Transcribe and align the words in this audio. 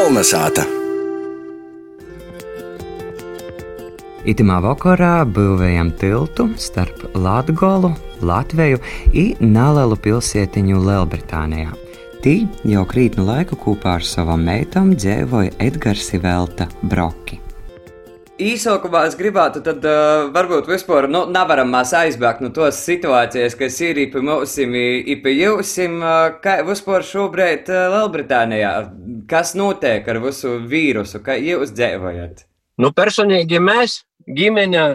Kolnesāta! 0.00 0.62
Itamā 4.32 4.56
vakarā 4.64 5.26
būvējam 5.28 5.90
tiltu 6.00 6.46
starp 6.56 7.02
Latviju, 7.12 7.90
Latviju 8.24 8.80
un 9.26 9.52
Nālelu 9.58 9.98
pilsētiņu 10.00 10.80
Lielbritānijā. 10.86 11.76
Tī 12.24 12.34
jau 12.72 12.86
krītnu 12.88 13.28
laiku 13.28 13.60
kopā 13.60 13.98
ar 13.98 14.08
savām 14.14 14.48
meitām 14.48 14.94
dzīvoja 14.96 15.52
Edgars 15.68 16.08
Velta 16.24 16.70
Broki. 16.80 17.39
Īsākumā 18.40 19.02
es 19.04 19.16
gribētu, 19.20 19.60
tad 19.64 19.84
uh, 19.84 20.30
varbūt 20.32 20.68
vispār 20.70 21.10
nu, 21.12 21.26
nevaram 21.28 21.68
mēs 21.74 21.90
aizbēgt 21.96 22.40
no 22.40 22.48
tos 22.56 22.78
situācijas, 22.86 23.56
kas 23.58 23.76
ir 23.84 24.00
īpi 24.06 24.22
mūsim, 24.24 24.72
īpi 25.12 25.34
jūsim, 25.34 25.98
uh, 26.00 26.38
kā 26.40 26.60
vispār 26.64 27.04
šobrīd 27.04 27.68
uh, 27.68 27.82
Lielbritānijā. 27.94 28.72
Kas 29.28 29.52
notiek 29.58 30.08
ar 30.08 30.22
visu 30.24 30.54
vīrusu, 30.72 31.20
kā 31.26 31.36
jūs 31.36 31.74
dzīvojat? 31.76 32.46
Nu, 32.80 32.94
personīgi 32.96 33.60
mēs, 33.60 34.00
ģimene, 34.24 34.86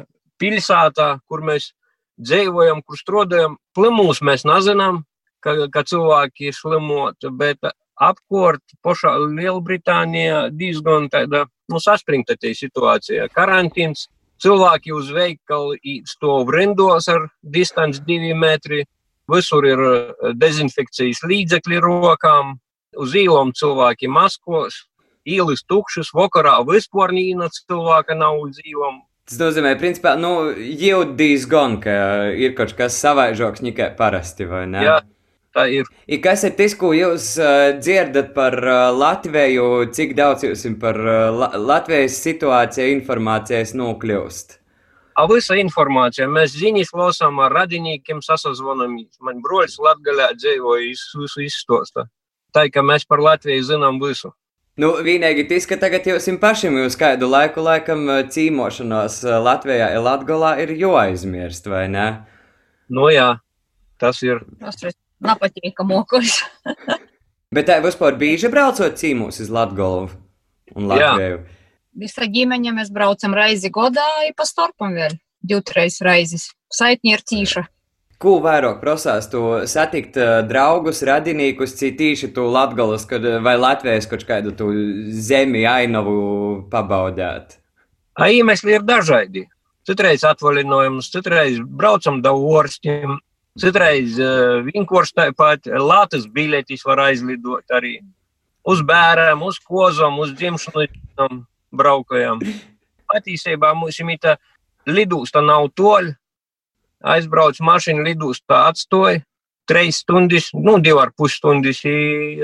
pilsētā, 0.41 1.11
kur 1.29 1.45
mēs 1.45 1.69
dzīvojam, 2.17 2.81
kur 2.81 2.97
strādājam, 2.97 3.59
plimus 3.77 4.23
mēs 4.25 4.47
nezinām, 4.49 5.03
ka, 5.45 5.53
ka 5.69 5.85
cilvēki 5.85 6.49
ir 6.49 6.57
slimoti, 6.57 7.29
bet 7.29 7.61
apkort 8.01 8.63
pašā 8.83 9.13
Lielbritānijā 9.27 10.47
diezgan 10.49 11.11
tāda 11.13 11.45
nu, 11.71 11.81
saspringta 11.81 12.37
tie 12.39 12.53
situācija. 12.57 13.29
Karantīns, 13.33 14.07
cilvēki 14.41 14.93
uz 14.95 15.11
veikalu 15.15 15.77
stāv 16.09 16.51
rindos 16.53 17.09
ar 17.11 17.29
distanci 17.41 18.03
divi 18.07 18.33
metri, 18.37 18.83
visur 19.31 19.65
ir 19.65 19.81
eh, 19.89 20.35
dezinfekcijas 20.37 21.23
līdzekļi 21.25 21.81
rokām, 21.83 22.57
uz 23.01 23.15
īlām 23.17 23.51
cilvēki 23.55 24.09
maskos, 24.11 24.85
ielas 25.25 25.65
tukšas, 25.67 26.13
vakarā 26.15 26.59
vispār 26.67 27.13
nīna 27.15 27.49
cilvēka 27.53 28.17
nav 28.17 28.39
uz 28.45 28.61
īlām. 28.63 29.01
Tas 29.25 29.39
nozīmē, 29.41 29.71
principā, 29.81 30.13
nu, 30.21 30.51
jau 30.77 30.99
diezgan, 31.17 31.79
ka 31.81 31.95
ir 32.37 32.53
kaut 32.57 32.75
kas 32.77 32.97
savaižoks 33.01 33.63
nekā 33.65 33.89
parasti, 33.97 34.45
vai 34.45 34.67
ne? 34.69 34.83
Jā, 34.85 34.99
tā 35.55 35.65
ir. 35.71 35.87
I 36.07 36.19
kas 36.23 36.43
ir 36.47 36.55
tas, 36.59 36.75
ko 36.77 36.91
jūs 36.95 37.31
uh, 37.39 37.77
dzirdat 37.79 38.33
par 38.35 38.57
uh, 38.59 38.91
Latviju, 38.95 39.87
cik 39.95 40.15
daudz 40.17 40.45
jums 40.45 40.67
par 40.81 40.99
uh, 40.99 41.31
La 41.31 41.49
Latvijas 41.55 42.19
situāciju 42.25 42.99
informācijas 42.99 43.75
nokļūst? 43.77 44.59
A 45.15 45.23
visa 45.31 45.55
informācija, 45.55 46.27
mēs 46.27 46.57
ziņas 46.59 46.91
lasām 46.99 47.39
ar 47.39 47.53
radiniekiem, 47.55 48.19
sasazvanamies. 48.23 49.13
Man 49.23 49.39
broļs 49.43 49.77
Latgaļā 49.79 50.33
dzīvoja, 50.35 50.89
visu 51.21 51.45
izstosta. 51.45 52.09
Tā, 52.55 52.65
ka 52.71 52.83
mēs 52.83 53.07
par 53.07 53.23
Latviju 53.23 53.63
zinām 53.63 54.01
visu. 54.03 54.33
Nu, 54.75 54.89
vienīgi 54.99 55.45
tas, 55.47 55.63
ka 55.69 55.77
tagad 55.79 56.03
jums 56.09 56.27
pašam 56.41 56.75
jūs 56.81 56.99
kādu 56.99 57.29
laiku 57.31 57.63
laikam 57.63 58.09
cīmošanos 58.27 59.21
Latvijā 59.23 59.93
ir 59.95 60.03
Latgalā 60.03 60.51
ir 60.65 60.75
jāaizmirst, 60.75 61.71
vai 61.71 61.85
ne? 61.87 62.09
Nu 62.91 63.07
jā, 63.07 63.37
tas 64.03 64.19
ir. 64.27 64.43
Tas 64.59 64.83
ir 64.83 64.91
nepatīkamākos. 65.29 66.39
Bet 67.55 67.69
tā 67.69 67.79
vispār 67.83 68.17
bieži 68.19 68.49
braucot 68.51 68.97
cīmūs 68.99 69.39
uz 69.45 69.51
Latgolu 69.53 70.09
un 70.75 70.89
Latviju? 70.91 71.37
Jā. 71.37 71.61
Visa 71.95 72.27
ģimene 72.27 72.73
mēs 72.75 72.89
braucam 72.91 73.35
reizi 73.37 73.71
godā, 73.71 74.03
pa 74.35 74.43
starpam 74.43 74.97
vēl 74.97 75.15
divreiz 75.45 76.01
reizes. 76.03 76.49
Saitni 76.73 77.13
ir 77.15 77.23
cīša. 77.23 77.63
Ko 78.19 78.37
vairāk 78.43 78.79
prasās, 78.79 79.27
tu 79.31 79.41
satikt 79.67 80.17
draugus, 80.47 81.01
radinīkus, 81.07 81.75
citīši 81.79 82.31
tu 82.35 82.47
Latgalas 82.47 83.05
vai 83.43 83.55
Latvijas 83.59 84.07
kaut 84.07 84.23
kādu 84.27 84.53
tu 84.55 84.71
zemi 85.11 85.65
ainavu 85.67 86.65
pabaudēt? 86.71 87.59
A 88.15 88.29
iemesli 88.31 88.77
ir 88.77 88.87
dažādi. 88.87 89.45
Citreiz 89.85 90.23
atvaļinājums, 90.25 91.11
citreiz 91.11 91.59
braucam 91.59 92.21
da 92.23 92.31
orstiem, 92.33 93.19
Citreiz 93.55 94.17
uh, 94.19 94.59
vienkārši 94.67 95.15
tāpat 95.15 95.69
Latvijas 95.79 96.27
biļetes 96.27 96.83
var 96.83 97.05
aizlidot 97.05 97.71
arī 97.71 98.01
uz 98.67 98.81
bērniem, 98.83 99.45
uz 99.47 99.61
kozām, 99.63 100.19
uz 100.19 100.33
dzimšanas 100.35 101.39
braukajām. 101.75 102.41
Patiesībā 103.13 103.71
mums 103.77 104.01
ir 104.01 104.35
lidūsta 104.89 105.43
nav 105.45 105.69
toļ, 105.77 106.11
aizbrauc 107.15 107.61
mašīnu 107.63 108.03
lidūstā 108.09 108.65
atstoja, 108.73 109.23
trīs 109.69 110.01
stundas, 110.03 110.51
nu, 110.53 110.75
divi 110.83 110.99
ar 111.01 111.13
pus 111.15 111.37
stundas 111.39 111.79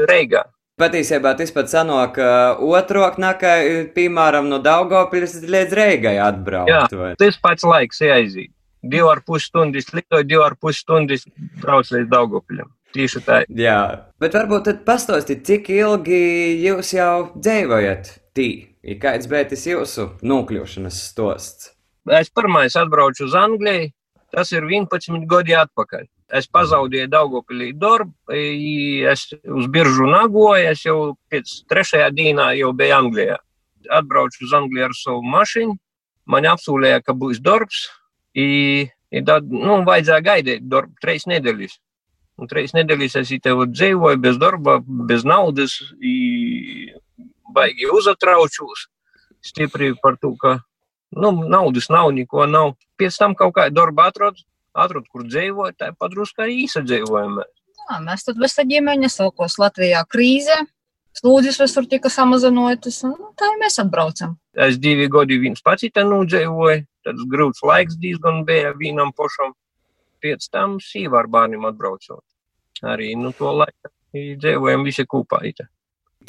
Reigā. 0.10 0.46
Patiesībā 0.82 1.36
tas 1.38 1.52
pat 1.54 1.70
sanāk, 1.70 2.16
ka 2.16 2.30
otrāk 2.64 3.20
nakā, 3.22 3.58
piemēram, 3.94 4.48
no 4.50 4.62
Daugavpils 4.64 5.42
līdz 5.44 5.78
Reigai 5.78 6.16
atbraukt. 6.24 6.72
Jā, 6.72 6.88
vai? 6.98 7.12
tas 7.20 7.38
pats 7.42 7.68
laiks 7.68 8.02
aiziet 8.02 8.54
divi 8.81 9.08
ar 9.09 9.22
pus 9.25 9.47
stundas 9.50 9.92
lidoju, 9.94 10.28
divi 10.28 10.44
ar 10.44 10.56
pus 10.59 10.81
stundas 10.81 11.25
braucu 11.62 11.97
līdz 11.97 12.09
Daugopļam. 12.12 12.72
Tieši 12.92 13.22
tā. 13.24 13.38
Jā, 13.56 14.09
bet 14.19 14.36
varbūt 14.36 14.66
tad 14.68 14.81
pastāstiet, 14.88 15.46
cik 15.47 15.69
ilgi 15.72 16.24
jūs 16.66 16.91
jau 16.97 17.31
dzīvojat 17.38 18.12
tī? 18.36 18.50
Ir 18.81 18.97
kāds 19.00 19.30
beidzis 19.31 19.68
jūsu 19.70 20.08
nokļūšanas 20.25 20.97
stosts? 21.12 21.70
Es 22.09 22.31
pirmais 22.34 22.75
atbraucu 22.75 23.28
uz 23.28 23.36
Angliju, 23.38 23.91
tas 24.34 24.52
ir 24.52 24.66
11 24.66 25.28
gadi 25.30 25.56
atpakaļ. 25.56 26.08
Es 26.31 26.47
pazaudēju 26.47 27.09
Daugopilī 27.12 27.70
darbu, 27.75 28.12
es 28.31 29.28
uz 29.36 29.68
biržu 29.72 30.08
nagoju, 30.09 30.72
es 30.72 30.84
jau 30.88 31.14
pēc 31.31 31.58
trešajā 31.70 32.09
dienā 32.16 32.52
jau 32.58 32.72
biju 32.75 32.97
Anglijā. 32.97 33.38
Atbraucu 33.91 34.46
uz 34.47 34.53
Angliju 34.56 34.88
ar 34.88 34.96
savu 34.97 35.24
mašīnu, 35.28 35.75
man 36.31 36.47
apsūlēja, 36.53 37.03
ka 37.03 37.16
būs 37.18 37.41
darbs, 37.44 37.90
I, 38.38 38.88
i 39.12 39.24
tad, 39.28 39.47
nu, 39.52 39.81
vajadzēja 39.88 40.25
gaidīt 40.25 40.68
darbu 40.72 40.96
trīs 41.03 41.28
nedēļas. 41.28 41.78
Un 42.42 42.50
trīs 42.50 42.74
nedēļas 42.74 43.19
es 43.22 43.34
te 43.44 43.53
dzīvoju 43.53 44.22
bez 44.24 44.40
darba, 44.42 44.80
bez 44.81 45.25
naudas, 45.28 45.78
i, 46.00 46.94
baigi 47.53 47.90
uzatraučos 47.91 48.88
stipri 49.44 49.94
par 50.02 50.18
to, 50.22 50.36
ka 50.40 50.59
nu, 51.12 51.31
naudas 51.50 51.90
nav, 51.90 52.12
neko 52.16 52.46
nav. 52.47 52.75
Pēc 53.00 53.18
tam 53.20 53.36
kaut 53.36 53.56
kādu 53.58 53.75
darbu 53.80 54.06
atradu, 54.06 54.46
atradu, 54.74 55.08
kur 55.12 55.25
dzīvoju, 55.28 55.75
tā 55.78 55.91
padrusku 55.97 56.46
arī 56.46 56.62
īsa 56.66 56.84
dzīvojam. 56.86 57.41
Jā, 57.81 57.97
mēs 58.06 58.28
tad 58.28 58.40
visa 58.40 58.64
ģimene 58.68 59.09
saukos 59.12 59.58
Latvijā 59.62 60.03
krīzē. 60.09 60.62
Slūdzes 61.18 61.58
visur 61.59 61.88
tika 61.91 62.08
samazinātas, 62.08 63.02
un 63.03 63.18
tā 63.36 63.50
mēs 63.59 63.81
atbraucam. 63.84 64.38
Es 64.56 64.78
divi 64.80 65.09
gadi 65.12 65.41
viens 65.41 65.59
pats 65.64 65.84
te 65.84 66.06
nudzīvoju, 66.08 66.86
tāds 67.06 67.26
grūts 67.32 67.64
laiks 67.66 67.98
diezgan 68.02 68.44
bija 68.48 68.76
vienam 68.78 69.14
pašam. 69.18 69.56
Pēc 70.22 70.46
tam 70.54 70.78
sīvā 70.84 71.24
ar 71.24 71.30
bērniem 71.34 71.66
atbraucot. 71.66 72.24
Arī 72.86 73.16
nu, 73.18 73.32
to 73.38 73.50
laiku 73.54 73.90
dzīvojam 74.14 74.86
visi 74.86 75.06
kopā. 75.10 75.42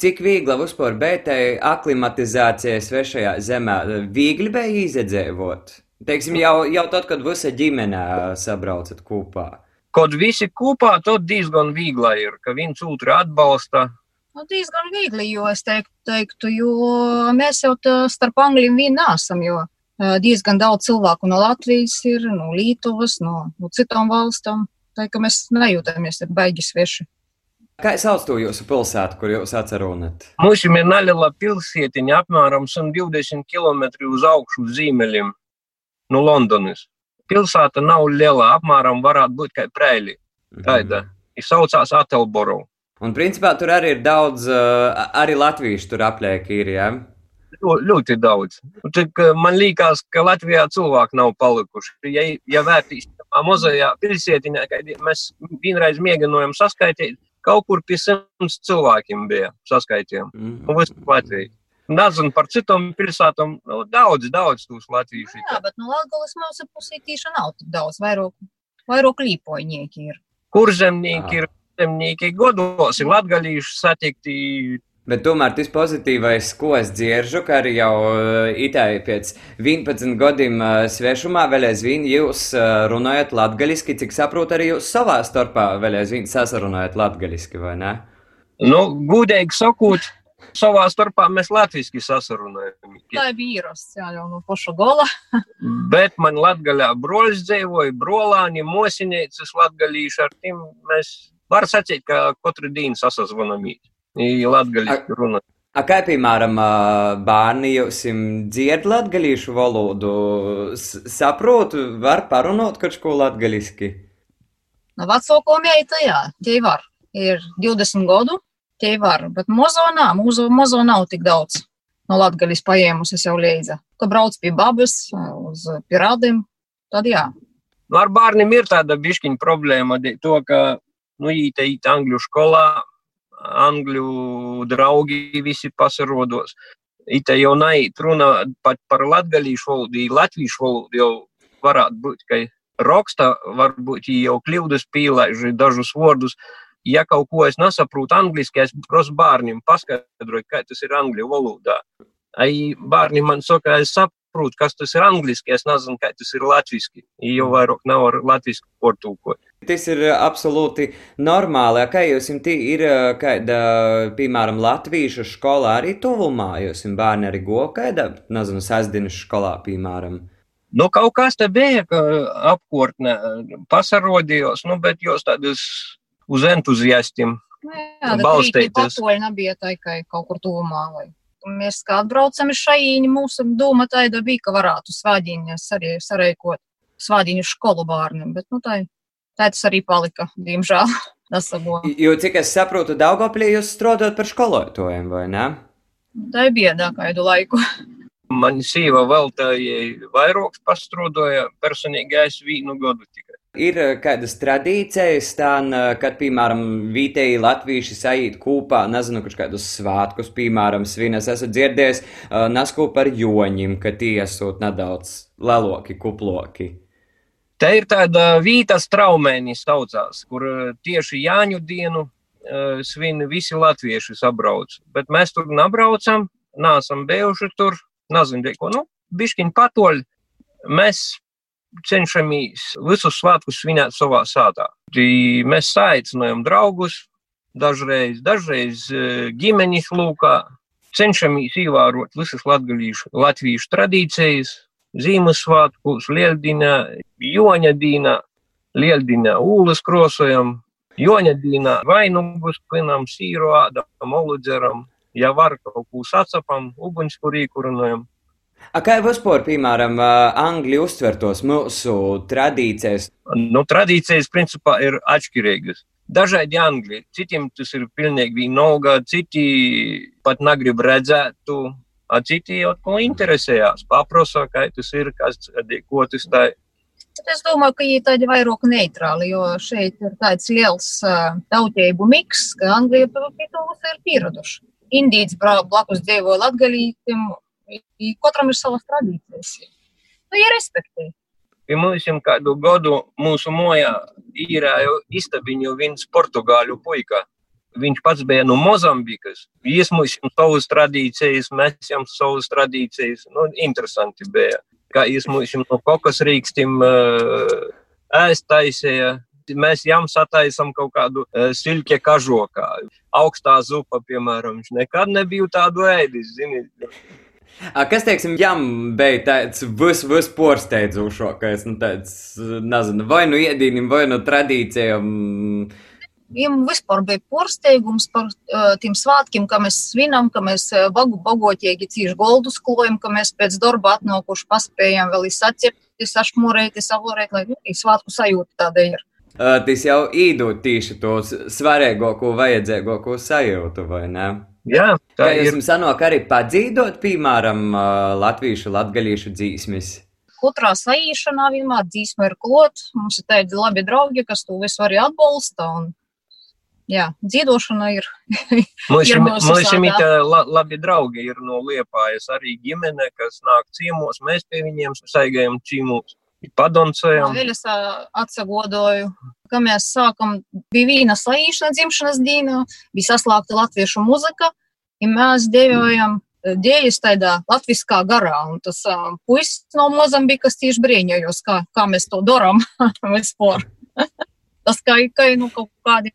Cik 0.01 0.21
viegli 0.25 0.55
vispār 0.57 0.95
bija 0.97 1.37
aklimatizācija 1.73 2.79
svešajā 2.81 3.37
zemē? 3.39 3.77
Viegli 4.13 4.49
bija 4.53 4.85
izdzīvot. 4.85 5.75
Teiksim, 6.03 6.35
jau, 6.35 6.63
jau 6.67 6.87
tad, 6.91 7.05
kad 7.07 7.21
visa 7.23 7.51
ģimene 7.53 8.35
sabraucat 8.39 9.03
kopā. 9.07 9.47
Kad 9.93 10.15
visi 10.17 10.49
kopā, 10.49 10.97
tad 11.05 11.27
diezgan 11.29 11.69
viegli 11.75 12.15
ir, 12.25 12.39
ka 12.41 12.55
viens 12.57 12.81
otru 12.81 13.13
atbalsta. 13.13 13.85
Nu, 14.33 14.43
diezgan 14.49 14.89
viegli, 14.91 15.29
jo 15.35 15.45
es 15.47 15.61
teiktu, 15.63 15.93
teiktu 16.09 16.49
jo 16.49 16.73
mēs 17.37 17.61
jau 17.63 17.75
starp 18.09 18.41
angļiem 18.41 18.79
vien 18.81 18.97
nesam, 18.97 19.43
jo 19.45 19.61
diezgan 20.23 20.59
daudz 20.61 20.87
cilvēku 20.87 21.29
no 21.29 21.39
Latvijas 21.41 21.97
ir, 22.09 22.25
no 22.29 22.51
Lietuvas, 22.55 23.19
no, 23.23 23.49
no 23.59 23.71
citām 23.73 24.11
valstīm. 24.11 24.65
Tā 24.93 25.07
kā 25.09 25.17
mēs 25.21 25.47
nejūtamies 25.53 26.21
baigi 26.29 26.61
sveši. 26.61 27.07
Kā 27.81 27.95
sauc 27.97 28.21
to 28.27 28.35
jūsu 28.37 28.67
pilsētu, 28.69 29.17
kur 29.17 29.31
jūs 29.33 29.55
atcerunat? 29.57 30.27
Mums 30.43 30.61
ir 30.67 30.75
neliela 30.85 31.31
pilsētiņa, 31.41 32.19
apmēram 32.21 32.67
120 32.69 33.47
km 33.49 33.87
uz 34.13 34.25
augšu 34.29 34.67
zīmeļiem 34.77 35.31
no 36.13 36.21
Londonas. 36.21 36.85
Pilsēta 37.27 37.81
nav 37.81 38.05
liela, 38.13 38.51
apmēram 38.59 39.01
varētu 39.01 39.39
būt 39.39 39.55
kā 39.57 39.65
Preili. 39.73 40.19
Tāda. 40.53 41.01
Mm. 41.01 41.09
Ir 41.41 41.47
saucās 41.47 41.95
Atelboro. 41.97 42.59
Un 43.03 43.15
principā 43.15 43.55
tur 43.57 43.73
arī 43.73 43.95
ir 43.95 44.03
daudz, 44.05 44.45
arī 45.17 45.33
latviešu 45.35 45.89
tur 45.91 46.05
apliek 46.05 46.45
ir, 46.53 46.69
jā? 46.75 46.91
Ja? 46.91 47.12
Ļoti 47.63 48.17
daudz. 48.21 48.59
Tik, 48.93 49.19
man 49.39 49.57
liekas, 49.57 50.03
ka 50.13 50.23
Latvijā 50.27 50.67
cilvēki 50.73 51.19
nav 51.19 51.33
palikuši. 51.39 51.95
Ja, 52.13 52.25
ja 52.49 52.63
vērtīs 52.67 53.07
mazajā 53.47 53.93
pilsētiņā, 54.03 54.67
kad 54.69 54.93
mēs 55.03 55.31
vienreiz 55.63 55.99
mēģinājām 56.03 56.53
saskaitīt, 56.57 57.17
kaut 57.43 57.65
kur 57.67 57.81
pie 57.85 57.97
simts 57.99 58.59
cilvēkiem 58.67 59.27
bija 59.31 59.51
saskaitījumi. 59.69 60.31
Mm 60.33 60.55
-hmm. 60.59 60.79
Visu 60.79 60.93
Latviju. 61.07 61.51
Nezinu 61.91 62.31
par 62.31 62.47
citām 62.47 62.93
pilsētām, 62.95 63.57
nu, 63.67 63.83
daudz, 63.91 64.29
daudz 64.31 64.63
tūs 64.69 64.85
latviešu. 64.89 65.41
Jā, 65.51 65.59
bet 65.63 65.73
no 65.77 65.89
Latvijas 65.91 66.37
mūsu 66.39 66.67
pusē 66.71 66.99
tieši 67.03 67.33
nav 67.37 67.51
tik 67.57 67.67
daudz, 67.73 67.99
vairāk, 67.99 68.31
vairāk 68.87 69.19
līpoņieki 69.19 70.07
ir. 70.07 70.21
Kur 70.49 70.71
zemnieki 70.71 71.43
ir? 71.43 71.49
Zemnieki 71.79 72.29
godos 72.37 72.99
ir 73.01 73.07
latgalīši 73.09 73.71
satikti 73.79 74.33
Bet 75.03 75.19
tomēr 75.25 75.51
tas 75.51 75.67
pozitīvais, 75.67 76.53
ko 76.55 76.77
es 76.77 76.93
dzirdu, 76.95 77.41
ka 77.43 77.57
arī 77.59 77.73
jau 77.75 77.91
uh, 78.07 78.53
itāļi 78.55 79.01
pēc 79.03 79.33
11 79.59 80.15
gadiem 80.21 80.61
uh, 80.63 80.85
svešumā 80.87 81.43
vēl 81.51 81.67
aizvien 81.73 82.05
jūs 82.07 82.45
uh, 82.55 82.85
runājat 82.91 83.35
latgaliski, 83.35 83.97
cik 83.99 84.15
saprotu, 84.15 84.55
arī 84.55 84.69
jūs 84.69 84.87
savā 84.95 85.17
starpā 85.27 85.73
vēl 85.83 85.99
aizvien 85.99 86.29
sasarunājat 86.31 86.95
latgaliski, 86.95 87.59
vai 87.59 87.75
ne? 87.83 87.93
Nu, 88.63 88.85
gudīgi 89.11 89.59
sakot, 89.59 90.07
savā 90.55 90.87
starpā 90.93 91.27
mēs 91.35 91.51
latviski 91.51 91.99
sasarunājam. 91.99 92.97
Tā 93.11 93.27
ir 93.33 93.39
vīras, 93.43 93.89
jā, 93.97 94.07
jau 94.15 94.29
no 94.31 94.39
paša 94.47 94.71
gola. 94.77 95.09
Bet 95.91 96.15
man 96.15 96.39
latgaļā 96.39 96.93
broļs 97.03 97.43
dzīvoja, 97.49 97.91
brolāni, 97.91 98.63
mosinēcas 98.63 99.51
latgalīši, 99.59 100.21
ar 100.23 100.35
tiem 100.39 100.63
mēs 100.87 101.15
var 101.51 101.67
sacīt, 101.67 102.07
ka 102.07 102.29
katru 102.39 102.71
dienu 102.71 102.95
sasazvanamīt. 102.95 103.83
Ir 104.19 104.45
latgaļiski 104.53 105.17
runāt. 105.17 105.45
A 105.73 105.81
kā 105.89 106.03
piemēram 106.05 106.59
bērni 107.25 107.71
jums 107.73 108.03
dzird 108.53 108.85
latgalīšu 108.85 109.55
valodu, 109.55 110.11
saprotu, 110.77 111.87
var 112.03 112.27
parunāt 112.29 112.77
kaut 112.81 112.99
ko 113.01 113.15
latgaliski? 113.17 113.89
No 115.01 115.07
vecāko 115.09 115.57
meita, 115.63 115.97
jā, 116.05 116.19
tie 116.45 116.59
var. 116.61 116.85
Ir 117.17 117.41
20 117.61 118.05
gadu, 118.09 118.37
tie 118.81 118.99
var, 119.01 119.27
bet 119.33 119.49
mozo 119.49 119.85
nav, 119.97 120.13
mozo, 120.17 120.45
mozo 120.49 120.83
nav 120.85 121.07
tik 121.09 121.25
daudz. 121.25 121.63
No 122.09 122.17
Latgalis 122.19 122.61
paēmusi 122.65 123.17
jau 123.21 123.35
līdzi. 123.39 123.77
Kad 124.01 124.11
brauc 124.11 124.35
pie 124.41 124.51
babas, 124.53 125.07
uz 125.13 125.65
pirādiem, 125.89 126.41
tad 126.91 127.07
jā. 127.07 127.29
Nu, 127.89 127.99
ar 128.01 128.11
bērniem 128.13 128.51
ir 128.57 128.67
tāda 128.69 128.97
bišķiņa 128.99 129.39
problēma, 129.39 129.99
to, 130.21 130.39
ka, 130.47 130.59
nu, 131.23 131.31
īte 131.31 131.65
īt 131.69 131.87
angļu 131.87 132.19
skolā, 132.25 132.83
angļu 133.43 134.65
draugi 134.69 135.41
visi 135.43 135.71
pasarodos. 135.75 136.55
Ite 137.07 137.35
jau 137.35 137.53
naiet 137.59 137.99
runa 137.99 138.45
pat 138.63 138.79
par 138.87 139.03
latgalīšu 139.03 139.69
valodu, 139.69 139.99
i 139.99 140.09
latviešu 140.09 140.63
valodu 140.63 140.99
jau 140.99 141.11
varētu 141.63 141.99
būt, 142.03 142.23
ka 142.29 142.39
raksta, 142.83 143.33
varbūt 143.59 144.07
i 144.11 144.21
jau 144.23 144.39
kļūdas 144.47 144.87
pīlaiži 144.93 145.53
dažus 145.55 145.93
vārdus. 145.95 146.37
Ja 146.83 147.05
kaut 147.07 147.29
ko 147.31 147.45
es 147.47 147.55
nesaprotu 147.59 148.15
angliski, 148.15 148.63
es 148.63 148.73
prasu 148.89 149.13
bērniem 149.15 149.61
paskaidroju, 149.67 150.47
kā 150.51 150.63
tas 150.67 150.83
ir 150.83 150.95
angļu 150.95 151.29
valodā. 151.31 151.79
Ai 152.35 152.73
bērni 152.75 153.21
man 153.23 153.43
saka, 153.45 153.77
es 153.79 153.93
saprotu, 153.95 154.57
kas 154.59 154.75
tas 154.75 154.95
ir 154.95 155.05
angliski, 155.05 155.53
es 155.55 155.63
nezinu, 155.69 155.95
kā 156.01 156.11
tas 156.11 156.33
ir 156.35 156.43
latviski. 156.43 157.05
I 157.23 157.37
Jau 157.37 157.51
vairāk 157.53 157.83
nav 157.87 158.07
ar 158.09 158.19
latvisku 158.23 158.67
portūkot. 158.83 159.39
Tas 159.67 159.87
ir 159.91 160.03
ā, 160.09 160.17
absolūti 160.27 160.89
normāli. 161.21 161.83
A 161.83 161.89
Kā 161.91 162.03
jūs 162.07 162.29
ir, 162.33 162.83
ā, 162.87 163.15
kāda, 163.21 163.57
piemēram, 164.17 164.59
latviešu 164.63 165.25
skolā 165.27 165.79
arī 165.81 165.95
tuvumā? 166.03 166.51
Jūs 166.65 166.85
jums 166.85 166.99
bērni 166.99 167.29
arī 167.29 167.43
go 167.45 167.67
kāda, 167.75 168.09
nezinu, 168.29 168.61
sasdienas 168.63 169.17
skolā, 169.25 169.55
piemēram? 169.65 170.21
Nu, 170.73 170.89
kaut 170.89 171.13
kas 171.13 171.37
te 171.37 171.47
bija, 171.53 171.83
ka 171.85 171.99
apkārtne 172.55 173.17
pasarodījos, 173.69 174.65
nu, 174.65 174.79
bet 174.81 175.03
jūs 175.05 175.25
tādas 175.27 175.61
uz 176.27 176.45
entuziastiem. 176.49 177.35
Nu, 177.63 177.73
rītī 178.17 178.69
patoļi 178.73 179.19
nebija 179.21 179.53
tikai 179.55 180.01
kaut 180.09 180.27
kur 180.31 180.41
tuvumā. 180.43 180.87
Vai. 180.95 181.05
Mēs 181.59 181.81
kā 181.85 182.01
atbraucam 182.01 182.51
šaīņu, 182.55 183.11
mūsu 183.11 183.45
doma 183.59 183.87
taida 183.91 184.23
bija, 184.25 184.41
ka 184.47 184.55
varētu 184.55 184.95
svādiņas 184.95 185.69
arī 185.77 185.95
sareikot 186.03 186.61
svādiņu 187.03 187.43
skolu 187.47 187.85
bērniem, 187.87 188.33
bet 188.35 188.47
nu 188.53 188.61
tā, 188.63 188.81
tā 189.37 189.49
tas 189.53 189.65
arī 189.69 189.83
palika, 189.85 190.29
diemžēl. 190.37 190.93
Jo, 191.33 192.11
cik 192.21 192.35
es 192.37 192.51
saprotu, 192.53 192.93
Daugoplī 192.93 193.47
jūs 193.55 193.71
strādājat 193.73 194.19
par 194.19 194.27
skolotājiem, 194.29 195.07
vai 195.09 195.23
ne? 195.31 195.45
Tā 196.29 196.43
ir 196.45 196.53
biedā 196.53 196.91
kādu 196.93 197.25
laiku. 197.25 197.57
Man 198.43 198.61
sīva 198.65 199.01
vēl 199.09 199.31
tā 199.33 199.47
vairāks 200.13 200.61
pastrūdoja, 200.67 201.47
personīgi 201.63 202.19
es 202.21 202.37
vienu 202.45 202.77
gadu 202.77 203.07
tikai. 203.09 203.39
Ir 203.53 203.77
ā, 203.77 203.87
kādas 204.01 204.33
tradīcijas, 204.41 205.27
tā, 205.37 205.51
kad, 206.01 206.15
piemēram, 206.17 206.63
vietēji 206.93 207.41
latvieši 207.41 207.97
sajūt 207.99 208.39
kopā, 208.41 208.85
nezinu, 208.89 209.21
kurš 209.21 209.37
kādus 209.37 209.67
svētkus, 209.75 210.31
piemēram, 210.33 210.87
svinas, 210.89 211.29
esat 211.29 211.53
dzirdējis, 211.53 212.01
ā, 212.29 212.47
nasku 212.49 212.87
par 212.95 213.11
joņiem, 213.13 213.77
ka 213.81 213.93
tie 213.97 214.15
esot 214.25 214.61
nedaudz 214.63 215.27
leloki, 215.37 215.97
kuploki. 216.01 216.71
Te 217.61 217.69
ir 217.77 217.87
tāda 217.89 218.39
vīta 218.43 218.79
straumēnis 218.81 219.63
saucās, 219.65 220.23
kur 220.29 220.45
eh, 220.47 220.61
tieši 220.85 221.21
Jāņu 221.23 221.59
dienu 221.63 222.05
eh, 222.07 222.81
svin 222.85 223.25
visi 223.29 223.57
latvieši 223.57 224.17
sabrauc. 224.19 224.79
Bet 224.95 225.11
mēs 225.13 225.35
tur 225.35 225.47
nebraucam, 225.51 226.27
neesam 226.57 227.05
bijuši 227.09 227.51
tur, 227.57 227.77
nezinu, 228.13 228.55
ko, 228.59 228.71
nu, 228.73 228.85
bišķiņ 229.13 229.53
patoļ. 229.55 230.01
Mēs 230.73 231.03
cenšamies 231.87 232.73
visus 232.87 233.17
svētkus 233.19 233.61
svinēt 233.63 233.95
savā 233.95 234.23
sātā. 234.29 234.69
Mēs 234.93 235.71
saicinājam 235.73 236.43
draugus, 236.45 237.03
dažreiz, 237.53 238.21
dažreiz 238.25 238.89
eh, 238.91 239.29
ģimeņas 239.37 239.89
lūkā, 239.93 240.35
cenšamies 240.93 241.57
ievērot 241.63 242.17
visas 242.17 242.45
latviešu 242.45 243.71
tradīcijas, 243.73 244.53
Ziemassvētkos, 244.93 246.09
Lieldienā, 246.13 246.73
Joņa 247.23 247.73
dīnā, 247.81 248.17
Lieldienā 248.77 249.37
ūlas 249.41 249.81
krosojam, 249.85 250.59
Joņa 251.01 251.33
dīnā 251.41 251.79
vainugus 251.89 252.59
klinam, 252.69 253.07
sīru 253.09 253.55
ādam, 253.57 254.13
oludzeram, 254.21 254.85
ja 255.17 255.33
var 255.33 255.57
kaut 255.63 255.87
ko 255.89 256.03
sacapam, 256.05 256.73
ugunskurī 256.77 257.47
kurunojam. 257.49 258.05
A 258.71 258.79
kā 258.85 258.99
vispār, 259.03 259.41
piemēram, 259.43 259.97
Angļi 259.99 260.77
uztver 260.79 261.17
tos 261.19 261.41
mūsu 261.43 261.95
tradīcijas? 262.29 263.09
Nu, 263.35 263.65
tradīcijas 263.67 264.29
principā 264.31 264.77
ir 264.85 265.01
atšķirīgas. 265.01 265.83
Dažādi 266.13 266.59
angļi, 266.59 267.01
citiem 267.15 267.47
tas 267.55 267.73
ir 267.73 267.87
pilnīgi 267.95 268.35
vienalga, 268.43 268.99
citi 269.07 269.43
pat 270.23 270.41
negrib 270.43 270.81
redzēt 270.83 271.49
a 271.49 271.59
citi 272.27 272.59
jau 272.61 272.73
ko 272.83 272.97
interesējās, 273.01 273.85
paprasa, 273.89 274.45
kā 274.51 274.67
tas 274.75 274.91
ir, 274.93 275.11
kas, 275.17 275.39
ko 275.89 276.05
tas 276.09 276.27
tā 276.29 276.49
ir. 276.51 276.59
Bet 277.13 277.29
es 277.29 277.43
domāju, 277.45 277.75
ka 277.77 277.85
viņi 277.85 278.03
tādi 278.07 278.27
vairāk 278.29 278.63
neitrāli, 278.69 279.29
jo 279.33 279.43
šeit 279.61 280.01
ir 280.01 280.13
tāds 280.21 280.49
liels 280.49 280.87
uh, 281.05 281.35
tautību 281.53 282.07
miks, 282.09 282.53
ka 282.57 282.71
Anglija 282.73 283.09
pie 283.13 283.47
to 283.53 283.65
ir 283.91 283.99
pieraduši. 284.07 284.63
Indīts 284.93 285.37
blakus 285.37 286.01
dzīvo 286.05 286.37
latgalītiem, 286.41 287.27
i 288.01 288.13
katram 288.21 288.49
ir 288.49 288.57
savas 288.57 288.85
tradīcijas. 288.89 289.53
Nu, 290.33 290.39
ir 290.41 290.49
respektē. 290.55 291.11
Pie 291.69 291.77
mums 291.79 292.05
jau 292.07 292.17
kādu 292.25 292.55
gadu 292.59 292.97
mūsu 293.21 293.53
mojā 293.53 293.93
īrēja 294.33 294.97
istabiņu 295.21 295.77
viens 295.79 296.09
portugāļu 296.09 296.79
puika. 296.83 297.23
Viņš 297.79 298.01
pats 298.05 298.23
bija 298.27 298.43
no 298.45 298.55
Mozambikas. 298.59 299.47
Jau 299.65 300.03
savas 300.35 300.67
tradīcijas, 300.69 301.49
mēs 301.55 301.89
jau 301.89 302.03
savas 302.09 302.49
tradīcijas. 302.51 303.27
Nu, 303.33 303.47
interesanti 303.57 304.27
bija. 304.29 304.59
Kā 304.93 305.07
mums 305.31 305.55
no 305.57 305.79
kokas 305.81 306.21
rīkstiem 306.21 306.77
uh, 306.85 307.53
ēst 308.13 308.45
taisīja. 308.51 309.15
Mēs 309.59 309.83
jau 309.83 310.03
sataisām 310.07 310.69
kaut 310.77 310.93
kādu 310.95 311.25
uh, 311.25 311.49
silke 311.57 311.97
kažokā. 311.99 312.69
Augstā 313.15 313.57
zupa, 313.65 313.99
piemēram, 314.05 314.61
viņš 314.61 314.71
nekad 314.77 315.11
nebija 315.11 315.49
tādu 315.51 315.89
ēdis. 315.89 316.35
Zini. 316.37 316.63
A, 317.73 317.85
kas, 317.89 318.05
teiksim, 318.05 318.35
jām 318.39 318.93
bija 318.97 319.21
tāds 319.27 319.65
vis, 319.79 320.03
vis 320.07 320.29
nu 321.67 321.75
tāds, 321.81 322.13
nezinu, 322.37 323.05
vai 323.09 323.23
nu 323.29 323.39
iedīnim, 323.39 323.89
vai 323.91 324.05
nu 324.09 324.19
tradīcijām. 324.25 325.09
Viņam 326.33 326.63
vispār 326.67 327.03
bija 327.05 327.21
porsteigums 327.29 328.07
par 328.13 328.27
uh, 328.29 328.73
tiem 328.81 328.95
svētkiem, 328.97 329.45
ka 329.49 329.59
mēs 329.61 329.77
svinam, 329.91 330.31
ka 330.33 330.41
mēs 330.41 330.67
bagu 330.95 331.19
bagotīgi 331.21 331.89
cīši 331.95 332.15
goldus 332.19 332.59
klojam, 332.63 332.97
ka 333.01 333.11
mēs 333.13 333.33
pēc 333.37 333.59
darba 333.61 333.97
atnākuši 333.99 334.47
paspējam 334.49 335.11
vēl 335.13 335.27
izsacepti, 335.29 336.07
sašmurēti, 336.09 336.81
savorēt, 336.83 337.31
lai 337.35 337.45
nu, 337.47 337.57
arī 337.61 337.75
svētku 337.77 338.11
sajūta 338.11 338.65
tāda 338.65 338.87
ir. 338.93 339.03
Uh, 339.33 339.57
tas 339.65 339.85
jau 339.85 339.99
īdot 340.13 340.59
tīši 340.65 340.99
to 341.01 341.19
svarīgāko, 341.25 342.33
vajadzīgāko 342.37 343.15
sajūtu, 343.21 343.85
vai 343.89 344.07
ne? 344.09 344.27
Jā, 344.69 344.93
Tā 345.17 345.25
tā 345.25 345.31
jūs 345.35 345.41
ir. 345.41 345.51
jums 345.51 345.67
sanāk 345.67 346.01
arī 346.07 346.21
padzīdot, 346.29 347.01
piemēram, 347.03 347.73
latviešu, 348.21 348.71
latgalīšu 348.71 349.33
dzīsmis. 349.35 349.89
Katrā 350.43 350.71
saīšanā 350.75 351.49
vienmēr 351.55 351.83
dzīsma 351.87 352.29
ir 352.29 352.35
klot, 352.39 352.85
mums 352.95 353.19
ir 353.19 353.25
tādi 353.27 353.55
labi 353.59 353.83
draugi, 353.87 354.23
kas 354.27 354.45
to 354.47 354.55
visu 354.61 354.83
arī 354.85 355.01
atbalsta. 355.03 355.67
Un, 355.79 355.89
jā, 356.91 357.09
dzīvošana 357.23 357.91
ir. 357.95 358.07
Mums 358.91 359.11
ir 359.11 359.21
la, 360.23 360.43
labi 360.47 360.79
draugi, 360.81 361.27
ir 361.29 361.39
no 361.43 361.61
Liepājas 361.63 362.29
arī 362.33 362.57
ģimene, 362.63 363.09
kas 363.19 363.41
nāk 363.45 363.69
ciemos, 363.75 364.21
mēs 364.25 364.45
pie 364.49 364.63
viņiem 364.65 364.97
saigējam 365.03 365.59
ciemos, 365.67 366.17
padoncējam. 366.57 367.35
Vēl 367.35 367.53
es 367.53 367.63
atsagodoju, 367.63 369.13
ka 369.51 369.61
mēs 369.63 369.87
sākam, 369.95 370.41
bija 370.73 370.89
vīna 370.89 371.15
saīšana 371.19 371.75
dzimšanas 371.77 372.19
dīna, 372.23 372.63
bija 372.95 373.13
saslēgta 373.13 373.57
latviešu 373.61 374.03
muzika, 374.03 374.51
ja 375.03 375.11
mēs 375.11 375.47
devojam 375.53 376.19
dēļas 376.43 376.99
tādā 377.03 377.37
latviskā 377.49 378.01
garā. 378.07 378.35
Un 378.51 378.59
tas 378.63 378.81
uh, 378.89 379.13
puisis 379.27 379.63
no 379.77 379.87
Mozambikas 379.93 380.59
tieši 380.59 380.83
brīņojos, 380.83 381.39
kā, 381.45 381.61
kā 381.75 381.87
mēs 381.87 382.09
to 382.11 382.19
darām 382.25 382.59
vispār. 383.15 383.63
tas 384.67 384.83
kā, 384.83 384.99
kā 385.15 385.31
nu, 385.39 385.49
kaut 385.53 385.71
kādi 385.85 386.11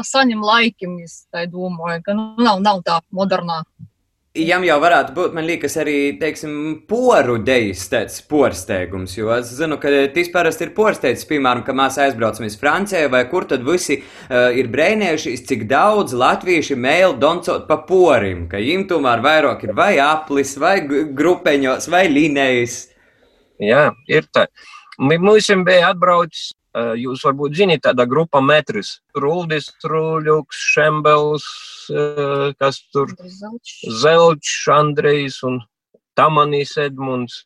saņem 0.00 0.40
laikim, 0.40 0.96
es 1.04 1.26
tā 1.28 1.44
domāju, 1.50 2.00
ka 2.06 2.16
nu, 2.16 2.32
nav, 2.40 2.62
nav 2.64 2.80
tā 2.86 3.00
modernā 3.12 3.62
Jām 4.32 4.62
jau 4.64 4.78
varētu 4.80 5.12
būt, 5.12 5.34
man 5.36 5.44
liekas, 5.44 5.74
arī, 5.76 5.94
teiksim, 6.16 6.52
poru 6.88 7.34
dejas 7.44 7.82
tāds 7.92 8.14
porsteigums, 8.24 9.12
jo 9.18 9.28
es 9.34 9.50
zinu, 9.58 9.76
ka 9.76 9.90
tas 10.14 10.30
parasti 10.32 10.64
ir 10.64 10.70
porsteigs, 10.72 11.26
piemēram, 11.28 11.60
ka 11.66 11.74
mēs 11.76 11.98
aizbraucam 12.00 12.46
uz 12.48 12.56
Franciju, 12.56 13.10
vai 13.12 13.20
kur 13.28 13.44
tad 13.50 13.60
visi 13.66 13.98
uh, 14.00 14.48
ir 14.56 14.70
brēnējušies, 14.72 15.44
cik 15.50 15.66
daudz 15.68 16.16
latvieši 16.16 16.78
mēl 16.80 17.18
doncot 17.20 17.68
pa 17.68 17.76
porim, 17.84 18.46
ka 18.48 18.56
viņiem 18.56 18.86
tomēr 18.88 19.20
vairāk 19.20 19.66
ir 19.68 19.76
vai 19.76 19.90
aplis, 20.00 20.56
vai 20.56 20.78
grupeņos, 20.88 21.92
vai 21.92 22.06
linējas. 22.08 22.78
Jā, 23.60 23.90
ir 24.08 24.32
tā. 24.32 24.46
Mums 24.96 25.52
bija 25.68 25.92
atbraucis 25.92 26.54
jūs 26.72 27.24
varbūt 27.26 27.56
zināt, 27.56 27.82
tāda 27.84 28.06
grupa 28.08 28.40
metris. 28.40 29.00
Ruldis, 29.16 29.70
Truļuks, 29.82 30.62
Šembels, 30.72 31.44
kas 32.58 32.80
tur 32.92 33.12
Zelčs, 34.00 34.54
Andrejs 34.72 35.42
un 35.48 35.60
Tamanīs 36.16 36.76
Edmunds. 36.80 37.44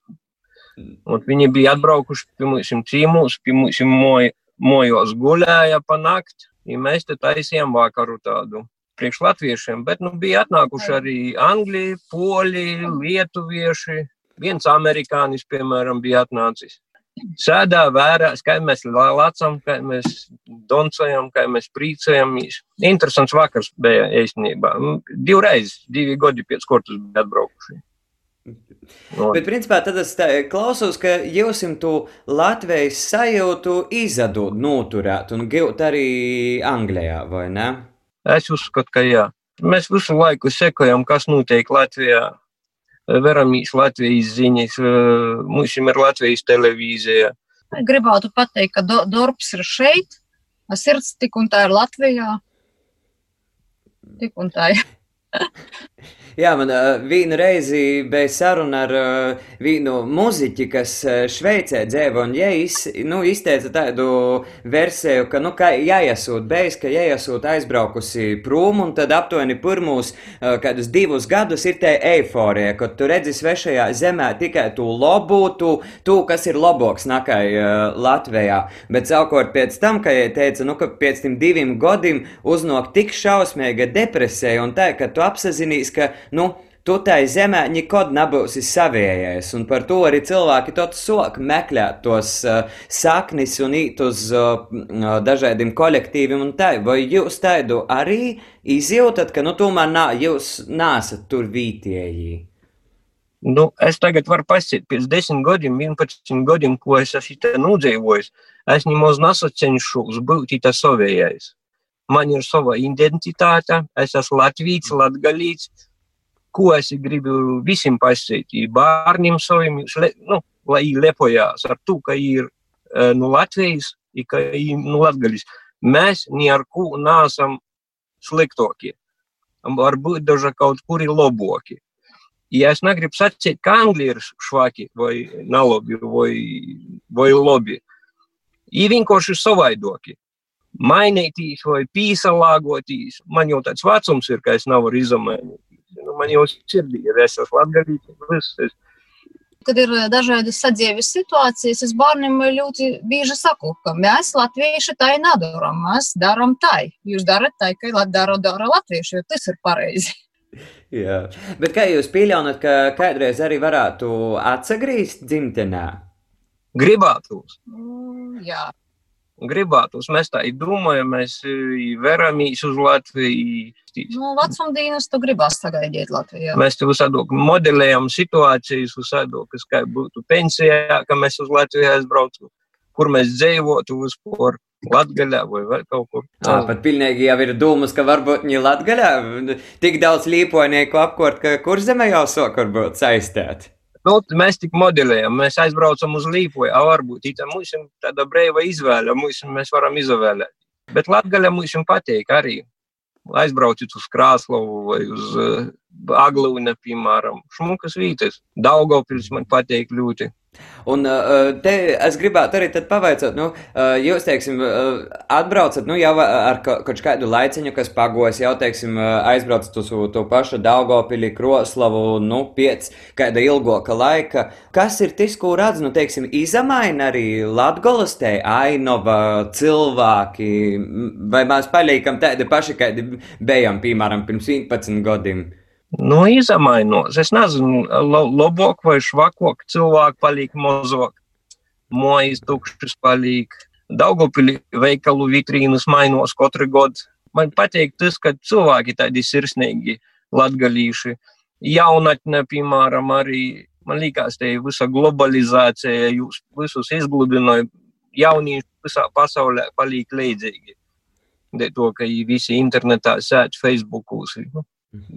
Un 0.76 1.22
viņi 1.24 1.48
bija 1.52 1.72
atbraukuši 1.72 2.26
pie 2.36 2.46
mums 2.46 2.72
cīmūs, 2.90 3.38
pie 3.42 3.54
mums 3.56 3.80
moj, 3.80 4.30
mojos 4.60 5.14
guļēja 5.16 5.80
pa 5.86 5.96
nakti, 5.96 6.50
ja 6.68 6.78
mēs 6.78 7.08
te 7.08 7.16
taisījām 7.16 7.72
vakaru 7.72 8.18
tādu 8.20 8.66
priekš 8.96 9.22
latviešiem, 9.24 9.84
bet 9.84 10.04
nu 10.04 10.12
bija 10.20 10.44
atnākuši 10.44 10.92
arī 10.98 11.16
Angļi, 11.40 11.96
Poļi, 12.12 12.68
Lietuvieši, 13.00 14.04
viens 14.40 14.68
amerikānis, 14.68 15.44
piemēram, 15.48 16.00
bija 16.04 16.24
atnācis 16.24 16.78
sēdā 17.40 17.86
vērā, 17.94 18.32
kā 18.44 18.58
mēs 18.62 18.84
lācam, 18.86 19.58
kā 19.64 19.78
mēs 19.84 20.28
doncojam, 20.70 21.30
kā 21.34 21.46
mēs 21.50 21.68
prīcojamies. 21.74 22.60
Interesants 22.84 23.34
vakars 23.36 23.72
bija 23.80 24.08
īstenībā. 24.22 24.74
Divreiz, 25.16 25.78
divi 25.88 26.16
gadi 26.20 26.46
pēc 26.46 26.66
kortus 26.68 27.00
bija 27.00 27.24
atbraukuši. 27.24 27.80
No. 29.16 29.32
Bet, 29.34 29.42
principā, 29.42 29.80
tad 29.82 29.96
es 29.98 30.12
klausos, 30.50 30.98
ka 31.02 31.16
jūs 31.26 31.64
to 31.82 31.94
Latvijas 32.30 33.00
sajūtu 33.10 33.88
izadot, 33.90 34.54
noturēt 34.54 35.32
un 35.34 35.48
gūt 35.50 35.82
arī 35.82 36.06
Anglijā, 36.62 37.24
vai 37.30 37.48
ne? 37.50 37.66
Es 38.22 38.46
uzskatu, 38.54 38.92
ka 38.94 39.02
jā. 39.02 39.28
Mēs 39.62 39.88
visu 39.90 40.14
laiku 40.14 40.52
sekojam, 40.52 41.02
kas 41.08 41.26
notiek 41.26 41.66
Latvijā 41.72 42.36
veramīs 43.06 43.72
Latvijas 43.76 44.34
ziņas, 44.36 44.78
mums 45.46 45.76
ir 45.78 46.00
Latvijas 46.00 46.44
televīzija. 46.46 47.32
Gribētu 47.86 48.30
pateikt, 48.34 48.74
ka 48.78 48.82
do, 48.86 49.02
darbs 49.10 49.52
ir 49.56 49.62
šeit, 49.66 50.20
sirds 50.74 51.14
tik 51.20 51.36
un 51.38 51.50
tā 51.52 51.66
ir 51.66 51.74
Latvijā. 51.74 52.36
Tik 54.20 54.38
un 54.40 54.50
tā 54.54 54.72
ir. 54.74 54.84
Jā, 56.36 56.50
man 56.52 56.68
uh, 56.68 56.98
vienu 57.08 57.32
reizi 57.40 58.02
bija 58.12 58.28
saruna 58.28 58.82
ar 58.84 58.90
uh, 58.92 59.44
vienu 59.56 60.02
muziķi, 60.04 60.64
kas 60.68 60.90
uh, 61.08 61.22
Šveicē 61.32 61.86
dzīvo, 61.88 62.26
un 62.26 62.34
ja 62.36 62.50
iz, 62.52 62.82
nu, 63.08 63.22
izteica 63.24 63.70
tādu 63.72 64.08
versiju, 64.68 65.30
ka, 65.32 65.40
nu, 65.40 65.54
kā 65.56 65.70
jāiesūt 65.80 66.44
beigas, 66.50 66.76
ka 66.82 66.92
jāiesūt 66.92 67.48
aizbraukusi 67.54 68.26
prom, 68.44 68.82
un 68.84 68.92
tad 68.98 69.14
aptuveni 69.16 69.56
pirmos 69.62 70.10
uh, 70.12 70.58
kādus 70.60 70.90
divus 70.92 71.24
gadus 71.30 71.64
ir 71.64 71.78
tā 71.80 71.94
eiforija, 72.10 72.76
ka 72.76 72.90
tu 72.98 73.08
redzi 73.08 73.32
svešajā 73.38 73.88
zemē 73.96 74.28
tikai 74.36 74.66
tu 74.76 74.90
labu, 74.92 75.40
tu, 75.56 75.72
tu 76.04 76.18
kas 76.28 76.44
ir 76.52 76.60
labāks 76.60 77.08
nakai 77.08 77.40
uh, 77.54 77.96
Latvijā. 77.96 78.60
Bet 78.92 79.08
savukārt 79.08 79.56
pēc 79.56 79.80
tam, 79.80 80.02
ka 80.04 80.12
ja 80.12 80.28
teica, 80.36 80.68
nu, 80.68 80.76
ka 80.76 80.90
pēc 81.00 81.24
tiem 81.24 81.40
diviem 81.40 81.78
gadiem 81.80 82.26
uznāk 82.44 82.92
tik 82.92 83.16
šausmīga 83.16 83.88
depresija, 83.96 84.60
un 84.60 84.76
tā, 84.76 84.92
ka 85.00 85.08
tu 85.08 85.24
apsazinīs, 85.26 85.92
ka 85.94 86.12
nu, 86.36 86.52
tu 86.86 86.96
tai 87.02 87.24
zemē 87.26 87.64
nekad 87.74 88.12
nebūsi 88.14 88.62
savējais, 88.62 89.48
un 89.58 89.64
par 89.66 89.86
to 89.88 89.98
arī 90.06 90.20
cilvēki 90.28 90.74
tad 90.76 90.94
sok 90.94 91.40
meklēt 91.42 91.98
tos 92.04 92.38
uh, 92.46 92.68
saknis 92.86 93.56
un 93.66 93.74
īt 93.74 94.02
uz 94.06 94.28
uh, 94.30 94.68
dažādiem 95.26 95.74
kolektīviem 95.74 96.44
un 96.46 96.52
tā. 96.58 96.76
Vai 96.86 97.00
jūs 97.02 97.40
tādu 97.42 97.82
arī 97.90 98.36
izjūtat, 98.62 99.34
ka, 99.34 99.42
nu, 99.42 99.56
tomēr 99.58 99.90
nā, 99.90 100.06
jūs 100.22 100.68
nesat 100.70 101.26
tur 101.32 101.50
vītieji? 101.50 102.44
Nu, 103.46 103.68
es 103.82 103.98
tagad 104.02 104.30
varu 104.30 104.46
pasīt, 104.46 104.86
pēc 104.90 105.10
10 105.10 105.42
gadiem, 105.46 105.82
11 105.82 106.46
gadiem, 106.46 106.78
ko 106.78 107.00
es 107.02 107.18
esmu 107.18 107.52
nodzīvojis, 107.66 108.30
es 108.78 108.86
nemaz 108.86 109.18
nesacenšos 109.22 110.22
būt 110.22 110.54
tā 110.62 110.72
savējais. 110.74 111.55
Man 112.12 112.30
ir 112.30 112.44
sava 112.46 112.76
identitāte, 112.78 113.80
es 113.98 114.14
esmu 114.14 114.38
Latvijas, 114.38 114.92
Latgalīts, 114.94 115.70
ko 116.54 116.70
es 116.76 116.92
gribu 117.02 117.60
visiem 117.66 117.98
pasīt, 118.00 118.54
bērniem 118.72 119.40
saviem, 119.42 119.82
nu, 120.28 120.40
lai 120.70 120.84
viņi 120.86 121.02
lepojās 121.02 121.66
ar 121.68 121.76
to, 121.84 121.98
ka 122.04 122.14
ir 122.14 122.46
no 123.18 123.32
Latvijas, 123.34 123.94
ka 124.30 124.40
ir 124.54 124.78
no 124.80 125.02
Latgaļas. 125.02 125.44
Mēs 125.84 126.26
ni 126.32 126.48
ar 126.50 126.64
ko 126.70 126.94
neesam 126.96 127.58
sliktākie. 128.24 128.94
Varbūt 129.66 130.24
daži 130.24 130.52
kaut 130.56 130.78
kur 130.86 131.02
ir 131.02 131.10
labāki. 131.10 131.80
Ja 132.54 132.70
es 132.70 132.82
negribu 132.86 133.18
sacīt, 133.18 133.58
ka 133.60 133.74
Anglija 133.82 134.14
ir 134.14 134.20
švaki 134.22 134.88
vai 134.94 135.26
nalabi 135.42 135.98
vai, 135.98 136.30
vai 137.10 137.32
labi, 137.34 137.80
viņi 138.70 138.88
vienkārši 138.94 139.34
ir 139.34 139.40
savaidoki. 139.40 140.14
Mainītīs 140.76 141.62
vai 141.64 141.84
pīsalāgotīs. 141.96 143.22
Man 143.32 143.48
jau 143.52 143.62
tāds 143.64 143.84
vecums 143.86 144.28
ir, 144.32 144.42
ka 144.44 144.58
es 144.58 144.66
nevaru 144.68 145.00
izmainīt 145.00 145.60
nu, 146.02 146.16
man 146.18 146.32
jau 146.32 146.44
sirdī 146.48 147.02
ir, 147.06 147.22
es 147.24 147.38
esmu 147.40 147.60
latgadīgs. 147.60 148.74
Kad 149.66 149.80
ir 149.82 149.90
eh, 149.98 150.06
dažādas 150.12 150.60
sadzīves 150.62 151.08
situācijas, 151.16 151.82
es 151.82 151.94
bērniem 151.98 152.38
ļoti 152.58 152.90
bieži 153.10 153.34
saku, 153.38 153.74
ka 153.84 153.96
mēs, 153.98 154.30
latvieši, 154.38 154.94
tā 155.00 155.16
nedaram. 155.22 155.82
Mēs 155.88 156.12
darām 156.22 156.54
tā. 156.62 156.86
Jūs 157.08 157.26
darat 157.26 157.56
tā, 157.60 157.72
ka 157.80 158.06
dara, 158.06 158.38
dara 158.42 158.70
latvieši, 158.70 159.18
jo 159.18 159.26
tas 159.26 159.50
ir 159.50 159.58
pareizi. 159.66 160.14
Jā. 160.94 161.26
Bet 161.58 161.74
kā 161.74 161.88
jūs 161.90 162.06
pieļaunat, 162.14 162.62
ka 162.62 162.74
kādreiz 162.96 163.42
arī 163.42 163.58
varētu 163.60 164.08
atsagrīzt 164.38 165.26
dzimtenē? 165.26 165.86
Gribētos. 166.78 167.58
Mm, 167.66 168.44
jā 168.46 168.68
gribētos. 169.44 170.08
Mēs 170.12 170.30
tā 170.32 170.42
domājam, 170.56 171.10
mēs 171.12 171.38
veramies 172.02 172.62
uz 172.64 172.76
Latviju. 172.80 173.72
Nu, 174.16 174.34
vecumdienas 174.38 175.08
tu 175.12 175.20
gribās 175.22 175.60
sagaidīt 175.62 176.12
Latvijā. 176.12 176.56
Mēs 176.60 176.78
te 176.80 176.88
visādi 176.88 177.24
modelējam 177.32 178.10
situācijas, 178.12 178.96
kas 178.96 179.66
kā 179.70 179.82
būtu 179.88 180.24
pensijā, 180.28 181.02
ka 181.08 181.18
mēs 181.18 181.40
uz 181.44 181.52
Latviju 181.52 181.92
aizbraucu, 181.94 182.50
kur 182.96 183.12
mēs 183.12 183.36
dzīvotu 183.36 184.00
vispār. 184.04 184.60
Latgaļā 184.92 185.40
vai 185.48 185.62
vēl 185.66 185.82
kaut 185.90 186.04
kur. 186.12 186.24
Jā, 186.44 186.58
pat 186.68 186.82
pilnīgi 186.84 187.24
jau 187.26 187.36
ir 187.42 187.54
dūmus, 187.58 187.94
ka 187.96 188.04
varbūt 188.06 188.44
viņi 188.44 188.60
Latgaļā 188.62 189.08
tik 189.82 189.96
daudz 190.02 190.28
līponieku 190.30 191.00
apkort, 191.00 191.40
ka 191.42 191.56
kur 191.64 191.80
zeme 191.82 192.06
jau 192.12 192.26
sok 192.30 192.60
varbūt 192.60 193.00
saistēt. 193.00 193.70
Nu, 194.06 194.20
mēs 194.38 194.60
tik 194.62 194.74
modelējam, 194.78 195.34
mēs 195.40 195.56
aizbraucam 195.58 196.14
uz 196.14 196.28
Līpoju, 196.30 196.70
varbūt 196.86 197.26
tā 197.34 197.46
mums 197.50 197.72
ir 197.74 197.88
tāda 198.04 198.26
brīva 198.30 198.62
izvēle, 198.62 199.16
mums, 199.18 199.40
mēs 199.50 199.72
varam 199.74 199.98
izvēlēt. 199.98 200.52
Bet 200.94 201.10
Latvijā 201.10 201.50
mums 201.50 201.74
patīk 201.88 202.30
arī. 202.30 202.60
Aizbrauciet 203.34 203.90
uz 203.98 204.04
Krāslavu 204.06 204.84
vai 204.86 205.00
uz 205.10 205.32
Aglūnu, 206.06 206.76
piemēram, 206.82 207.42
Šmukas 207.56 207.96
vītes. 208.00 208.42
Daugopils 208.56 209.30
man 209.34 209.48
patīk 209.50 209.94
ļoti. 209.94 210.30
Un 210.86 211.02
uh, 211.04 211.50
te 211.62 211.72
es 212.06 212.16
gribētu 212.20 212.58
arī 212.58 212.68
pavaicāt, 212.88 213.34
nu, 213.36 213.48
uh, 213.50 213.96
jūs, 214.00 214.26
teiksim, 214.26 214.60
uh, 214.62 215.00
atbraucat, 215.32 215.86
nu, 215.88 215.96
jau 215.98 216.12
ar 216.22 216.60
kaut 216.64 217.02
kādu 217.02 217.28
laiciņu, 217.30 217.72
kas 217.76 217.90
pagos, 217.92 218.38
jau, 218.42 218.52
teiksim, 218.60 218.94
aizbraucat 218.98 219.76
uz 219.82 219.90
to 220.14 220.22
pašu 220.30 220.60
Daugopili, 220.62 221.32
Kroslavu, 221.34 222.20
nu, 222.22 222.44
pēc 222.56 222.92
kāda 223.18 223.42
ilgoka 223.42 223.96
laika. 223.98 224.48
Kas 224.74 225.00
ir 225.02 225.16
tas, 225.18 225.34
ko 225.40 225.56
redz, 225.58 225.82
nu, 225.82 225.90
teiksim, 225.94 226.28
izamaina 226.30 227.10
arī 227.10 227.26
Latgolas 227.44 228.16
te 228.20 228.36
ainova 228.40 229.50
cilvēki, 229.56 230.50
vai 231.34 231.44
mēs 231.50 231.70
paliekam 231.74 232.22
tādi 232.22 232.46
paši, 232.48 232.78
kādi 232.78 233.08
bijām, 233.42 233.82
piemēram, 233.82 234.26
pirms 234.28 234.54
11 234.54 235.02
gadiem? 235.06 235.46
Nu, 235.94 236.24
izmainos. 236.26 237.16
Es 237.18 237.30
nezinu, 237.30 237.84
labāk 238.10 238.82
vai 238.84 238.98
švakāk 238.98 239.62
cilvēki 239.70 240.18
paliek 240.20 240.56
mazāk. 240.58 241.14
Mojas 241.90 242.42
tukšas 242.42 242.96
paliek. 243.00 243.54
Daugopilī 243.86 244.58
veikalu 244.74 245.28
vitrīnas 245.30 245.86
mainos 245.86 246.34
katru 246.34 246.66
gadu. 246.66 247.06
Man 247.36 247.52
patīk 247.54 247.94
tas, 247.98 248.18
ka 248.18 248.34
cilvēki 248.34 248.96
tādi 248.98 249.22
sirsnīgi. 249.22 249.98
latgalīši. 250.34 251.14
Jaunatne, 251.62 252.42
piemēram, 252.50 253.12
arī, 253.14 253.66
man 253.86 254.00
liekas, 254.02 254.36
te 254.36 254.56
visa 254.58 254.88
globalizācija 254.90 256.10
jūs 256.10 256.42
visus 256.58 256.90
izgludināja, 256.92 257.68
jaunieši 258.12 258.66
visā 258.84 259.06
pasaulē 259.14 259.68
paliek 259.78 260.12
leidzīgi. 260.12 260.74
De 261.56 261.70
to, 261.70 261.92
ka 261.94 262.04
visi 262.04 262.58
internetā 262.58 263.16
sēž 263.22 263.56
Facebookūs, 263.62 264.34
nu, 264.52 264.66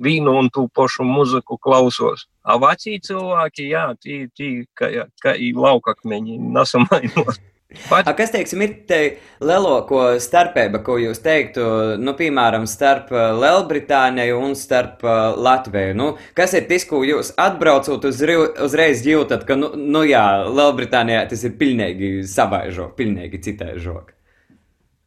vīnu 0.05 0.35
un 0.41 0.49
tu 0.53 0.67
pašu 0.75 1.05
muziku 1.07 1.57
klausos. 1.61 2.27
A 2.43 2.57
vecī 2.61 2.97
cilvēki, 3.03 3.69
jā, 3.73 3.85
tī, 4.01 4.23
tī, 4.35 4.49
kā, 4.77 4.91
kā 5.23 5.35
laukakmeņi, 5.37 6.39
nesamainos. 6.55 7.39
Pat... 7.69 8.07
A, 8.09 8.15
kas, 8.17 8.31
teiksim, 8.33 8.63
ir 8.65 8.71
te 8.89 8.97
lielāko 9.45 10.15
starpība, 10.17 10.79
ko 10.81 10.95
jūs 10.97 11.19
teiktu, 11.21 11.61
nu, 12.01 12.15
piemēram, 12.17 12.65
starp 12.65 13.11
uh, 13.13 13.27
Lielbritāniju 13.37 14.39
un 14.41 14.55
starp 14.57 15.05
uh, 15.05 15.37
Latviju? 15.37 15.93
Nu, 15.99 16.07
kas 16.37 16.55
ir 16.57 16.65
tas, 16.71 16.87
ko 16.89 17.03
jūs 17.05 17.29
atbraucot 17.37 18.09
uz, 18.09 18.23
uzreiz 18.65 19.05
jūtat, 19.05 19.45
ka, 19.45 19.59
nu, 19.59 19.69
nu 19.77 20.01
jā, 20.09 20.25
Lielbritānijā 20.49 21.27
tas 21.29 21.45
ir 21.45 21.53
pilnīgi 21.61 22.11
savaižok, 22.25 22.95
pilnīgi 22.97 23.43
citaižok? 23.45 24.15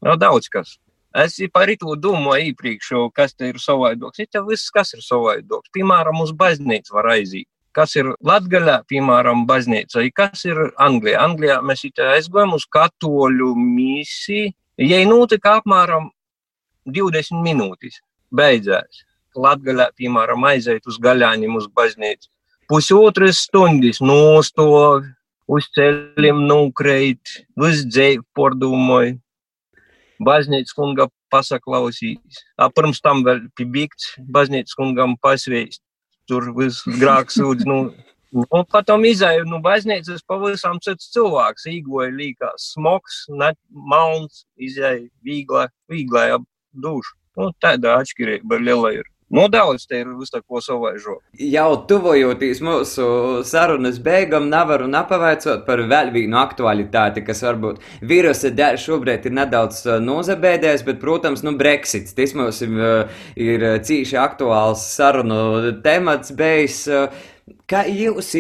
Nav 0.07 0.23
daudz 0.23 0.47
kas. 0.55 0.77
Es 1.15 1.37
par 1.53 1.69
to 1.81 1.97
domāju 2.01 2.53
iepriekš, 2.53 2.93
kas 3.15 3.35
te 3.35 3.51
ir 3.53 3.59
savaidoks. 3.61 4.23
Ir 4.23 4.45
viss, 4.49 4.71
kas 4.73 4.95
ir 4.97 5.03
savaidoks. 5.05 5.73
Piemēram, 5.75 6.23
uz 6.25 6.33
baznīcu 6.33 6.95
var 6.97 7.13
aiziet 7.17 7.49
kas 7.77 7.95
ir 7.97 8.11
Latvijā, 8.25 8.81
piemēram, 8.89 9.47
baznīca, 9.49 10.05
kas 10.15 10.45
ir 10.49 10.59
Anglijā. 10.81 11.23
Anglijā 11.25 11.59
mēs 11.65 11.87
aizgājām 11.89 12.57
uz 12.57 12.67
katoļu 12.69 13.55
misiju. 13.57 14.53
Jai 14.81 15.05
notika 15.09 15.59
apmēram 15.61 16.11
20 16.89 17.43
minūtes. 17.45 18.01
Beidzās. 18.33 19.03
Latvijā, 19.37 19.89
piemēram, 19.97 20.45
aiziet 20.49 20.87
uz 20.89 20.99
gaļāņiem 21.01 21.57
uz 21.57 21.69
baznīcu. 21.73 22.29
Pusotras 22.69 23.43
stundas 23.47 24.01
nostāv, 24.05 25.09
uz 25.49 25.69
ceļiem 25.77 26.45
nukreit, 26.49 27.37
viss 27.59 27.85
dzēju 27.89 28.25
pordomāju. 28.37 29.19
Baznīcas 30.27 30.77
kunga 30.77 31.09
pasaklausīs. 31.33 32.43
Pirms 32.77 33.03
tam 33.05 33.25
vēl 33.27 33.45
pibīgts 33.59 34.15
baznīcas 34.33 34.79
kungam 34.79 35.17
pasvēst 35.23 35.83
tur 36.31 36.53
viss 36.57 36.87
grāks 37.01 37.39
sūdz. 37.41 37.69
Nu, 37.69 37.83
Un 38.33 38.47
nu, 38.49 38.65
patam 38.65 39.03
izēju 39.05 39.43
no 39.45 39.59
nu, 39.59 39.61
baznīcas 39.61 40.23
pavisam 40.25 40.79
cits 40.81 41.11
cilvēks. 41.13 41.67
Īgoja 41.69 42.09
līkās 42.17 42.71
smoks, 42.73 43.27
net, 43.29 43.59
malns, 43.93 44.47
izēja 44.57 45.05
vīglā, 45.27 45.67
vīglā 45.93 46.23
ap 46.39 46.47
dušu. 46.73 47.13
Nu, 47.37 47.51
tāda 47.61 47.99
atšķirība 48.01 48.57
liela 48.63 48.95
ir. 48.97 49.11
Nu, 49.33 49.47
daudz 49.49 49.87
te 49.89 50.03
ir 50.03 50.09
uztako 50.13 50.61
savaižo. 50.61 51.15
Jau 51.41 51.71
tuvojoties 51.89 52.59
mūsu 52.61 53.07
sarunas 53.49 53.97
beigām, 54.05 54.51
nevaru 54.53 54.91
nepavaicot 54.93 55.63
par 55.65 55.81
vēl 55.89 56.11
vienu 56.13 56.37
aktualitāti, 56.37 57.23
kas 57.25 57.41
varbūt 57.47 57.81
vīrusa 58.05 58.51
dēļ 58.53 58.77
šobrīd 58.83 59.31
ir 59.31 59.37
nedaudz 59.39 59.81
uh, 59.87 59.97
nozabēdējis, 60.05 60.85
bet, 60.85 61.01
protams, 61.01 61.41
nu, 61.47 61.55
Brexits. 61.57 62.13
Tas 62.19 62.37
mums 62.37 62.61
uh, 62.67 63.25
ir 63.41 63.65
cīši 63.89 64.21
aktuāls 64.21 64.85
sarunu 64.99 65.79
temats 65.81 66.37
bijis. 66.37 66.83
Uh, 66.93 67.09
kā 67.73 67.87
jūs 67.89 68.35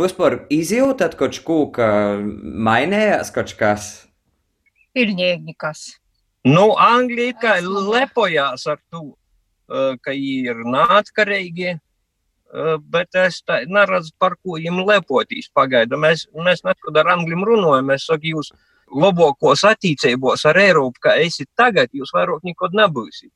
vispār 0.00 0.40
izjūtat 0.48 1.20
kaut 1.20 1.44
ko, 1.44 1.60
ka 1.76 1.90
mainījās 2.16 3.36
kaut 3.36 3.52
kas? 3.60 3.92
Pilnīgi 4.96 5.58
kas. 5.60 5.90
Nu, 6.48 6.70
Anglija 6.80 7.36
kā 7.36 7.58
lepojās 7.60 8.64
ar 8.70 8.80
to 8.88 9.10
ka 9.68 10.14
viņi 10.16 10.48
ir 10.52 10.64
neatkarīgi. 10.76 11.76
Bet 12.88 13.12
es 13.20 13.42
neredzu, 13.68 14.14
par 14.16 14.38
ko 14.40 14.56
viņiem 14.56 14.80
lepotīs 14.88 15.50
pagaidām. 15.52 16.00
Mēs, 16.06 16.24
mēs 16.32 16.64
nekad 16.64 16.96
ar 16.96 17.12
angļiem 17.18 17.44
runājam. 17.44 17.92
Es 17.92 18.06
saku, 18.08 18.32
jūs 18.32 18.48
labākos 18.88 19.66
attīstībos 19.68 20.46
ar 20.48 20.56
Eiropu, 20.62 21.02
kā 21.04 21.18
esat 21.20 21.50
tagad, 21.58 21.92
jūs 21.92 22.12
vairāk 22.16 22.46
nekad 22.48 22.72
nebūsiet. 22.78 23.28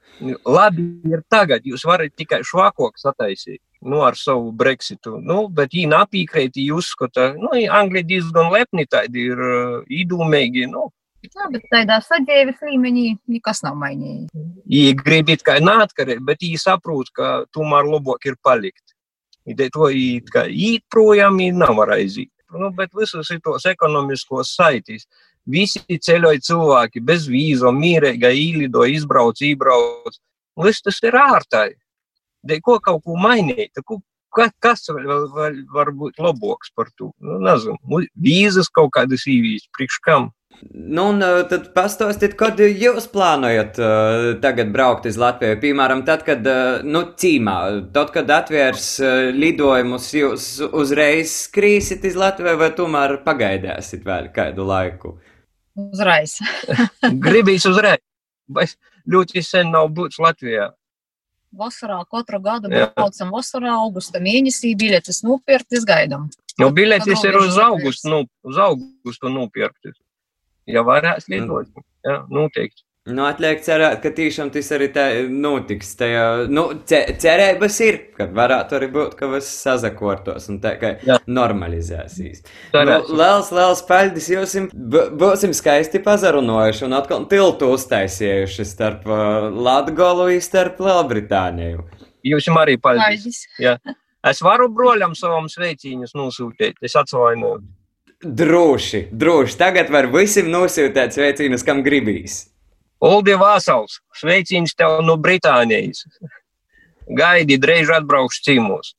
Labi 0.49 0.87
ir 1.13 1.21
tagad, 1.29 1.67
jūs 1.69 1.85
varat 1.85 2.15
tikai 2.17 2.41
švākoks 2.47 3.05
attaisīt. 3.13 3.61
Nu, 3.83 4.01
ar 4.07 4.17
savu 4.17 4.53
Brexitu. 4.55 5.17
Nu, 5.21 5.49
bet 5.51 5.75
viņi 5.75 5.91
napīkrēti, 5.91 6.65
jūs 6.71 6.93
uzskata, 6.93 7.33
nu, 7.37 7.51
Angļi 7.53 8.05
diezgan 8.07 8.53
lepni 8.55 8.87
tādi 8.87 9.27
ir 9.33 9.41
īdūmīgi. 9.91 10.69
Nu, 10.71 10.89
Jā, 11.23 11.47
bet 11.53 11.67
tādā 11.71 12.01
sadzīves 12.03 12.63
līmenī 12.67 13.05
nekas 13.31 13.63
nav 13.63 13.77
mainījies. 13.79 14.31
Viņi 14.67 14.95
grib 14.99 15.31
it 15.31 15.45
kā 15.47 15.59
neatkarīgi, 15.63 16.25
bet 16.27 16.43
viņi 16.43 16.59
saprot, 16.59 17.13
ka 17.15 17.45
tomēr 17.55 17.87
labāk 17.87 18.27
ir 18.27 18.39
palikt. 18.43 18.97
Ideja 19.47 19.71
to 19.75 19.89
ka 20.31 20.47
īt 20.47 20.83
projām 20.91 21.39
viņi 21.39 21.59
nav 21.63 21.77
var 21.79 21.95
aiziet. 21.95 22.31
Nu, 22.53 22.71
bet 22.75 22.91
visus 22.95 23.31
tos 23.45 23.67
ekonomiskos 23.71 24.55
saitis. 24.57 25.07
Visi 25.47 25.99
ceļoja 25.99 26.43
cilvēki 26.47 27.01
bez 27.03 27.27
vīzo, 27.31 27.73
mīrēga, 27.75 28.31
īlido, 28.31 28.85
izbrauc, 28.87 29.41
ībrauc. 29.43 30.19
Viss 30.63 30.85
tas 30.85 31.01
ir 31.03 31.17
ārtai. 31.19 31.73
De 32.43 32.59
ko 32.61 32.79
kaut 32.83 33.03
ko 33.07 33.17
mainīt? 33.19 33.79
Ko, 33.87 33.99
kas 34.63 34.87
vēl, 34.91 35.27
vēl 35.35 35.59
var 35.73 35.91
būt 35.97 36.21
labāks 36.23 36.71
par 36.77 36.91
to? 36.99 37.11
Nu, 37.19 37.41
nezinu. 37.43 38.05
Vīzas 38.15 38.71
kaut 38.71 38.93
kādas 38.95 39.27
īvīs, 39.31 39.67
priekš 39.75 39.99
kam? 40.07 40.31
Nu, 40.71 41.09
un 41.11 41.23
uh, 41.25 41.41
tad 41.51 41.67
pastāstiet, 41.75 42.37
kad 42.39 42.61
jūs 42.63 43.09
plānojat 43.11 43.79
uh, 43.83 44.27
tagad 44.43 44.71
braukt 44.75 45.09
uz 45.11 45.17
Latviju? 45.19 45.57
Piemēram, 45.63 46.05
tad, 46.07 46.23
kad, 46.27 46.45
uh, 46.47 46.85
nu, 46.87 47.03
cīmā, 47.19 47.57
tad, 47.95 48.13
kad 48.15 48.31
atvērs 48.31 48.87
uh, 49.03 49.33
lidojumus, 49.35 50.07
jūs 50.15 50.47
uzreiz 50.71 51.33
skrīsit 51.49 52.07
uz 52.07 52.19
Latviju 52.21 52.61
vai 52.61 52.69
tomēr 52.79 53.17
pagaidēsit 53.27 54.07
vēl 54.07 54.31
kādu 54.37 54.69
laiku? 54.69 55.17
Uzreiz. 55.83 56.39
Gribīs 57.27 57.67
uzreiz. 57.67 58.05
Bet 58.53 58.77
ļoti 59.11 59.43
sen 59.43 59.73
nav 59.75 59.91
būtis 59.97 60.23
Latvijā. 60.23 60.71
Vasarā 61.59 61.99
katru 62.09 62.39
gadu 62.45 62.71
braucam 62.71 63.35
vasarā, 63.35 63.75
augusta 63.83 64.23
mēnesī 64.23 64.77
biļetes 64.79 65.21
nopirktas 65.27 65.85
gaidām. 65.89 66.31
Nu, 66.61 66.71
biļetes 66.73 67.27
ir 67.27 67.37
uz 67.41 67.59
augustu, 67.61 68.09
nu, 68.13 68.23
uz 68.47 68.63
augustu 68.63 69.33
nopirktas 69.33 69.99
ja 70.73 70.87
varēs 70.87 71.29
lietot. 71.33 71.69
Jā, 72.07 72.23
noteikti. 72.33 72.83
Nu, 73.11 73.25
atliek 73.27 73.59
cerēt, 73.59 73.97
ka 73.99 74.13
tiešām 74.15 74.53
tas 74.55 74.69
arī 74.77 74.87
tā 74.95 75.05
notiks. 75.27 75.89
Tajā, 75.99 76.27
nu, 76.47 76.69
cerības 76.87 77.79
ir, 77.83 77.97
ka 78.15 78.29
varētu 78.31 78.77
arī 78.79 78.89
būt, 78.95 79.17
ka 79.19 79.27
viss 79.33 79.57
sazakortos 79.65 80.47
un 80.53 80.61
tā 80.63 80.77
kā 80.79 80.93
Jā. 81.03 81.17
normalizēsīs. 81.27 82.45
Nu, 82.77 82.85
liels, 83.19 83.51
liels 83.51 83.83
paldies 83.89 84.31
jums! 84.31 84.55
Būsim 85.19 85.51
skaisti 85.51 85.99
pazarunojuši 86.05 86.87
un 86.87 86.95
atkal 87.01 87.27
tiltu 87.33 87.73
uztaisījuši 87.75 88.69
starp 88.71 89.11
uh, 89.11 89.51
Latgolu 89.51 90.31
un 90.31 90.47
starp 90.47 90.79
Lielbritāniju. 90.87 91.83
Jums 92.31 92.51
arī 92.55 92.79
paldies! 92.79 93.49
Jā. 93.59 93.81
Es 94.31 94.39
varu 94.47 94.71
broļam 94.71 95.19
savam 95.19 95.51
sveiciņus 95.51 96.15
nosūtīt, 96.15 96.79
es 96.87 96.95
atvainoju. 96.95 97.65
Droši, 98.23 99.09
droši. 99.11 99.59
Tagad 99.59 99.91
var 99.91 100.07
visiem 100.13 100.47
nosūtīt 100.53 101.17
sveicienus, 101.17 101.65
kam 101.67 101.83
gribīs. 101.83 102.45
Uldi 103.03 103.35
Vāsals, 103.35 103.99
sveiciens 104.15 104.77
tev 104.79 105.01
no 105.03 105.17
Britānijas. 105.19 106.05
Gaidi, 107.11 107.59
drīz 107.59 107.91
atbraukšu 107.91 108.45
cīmos. 108.47 108.93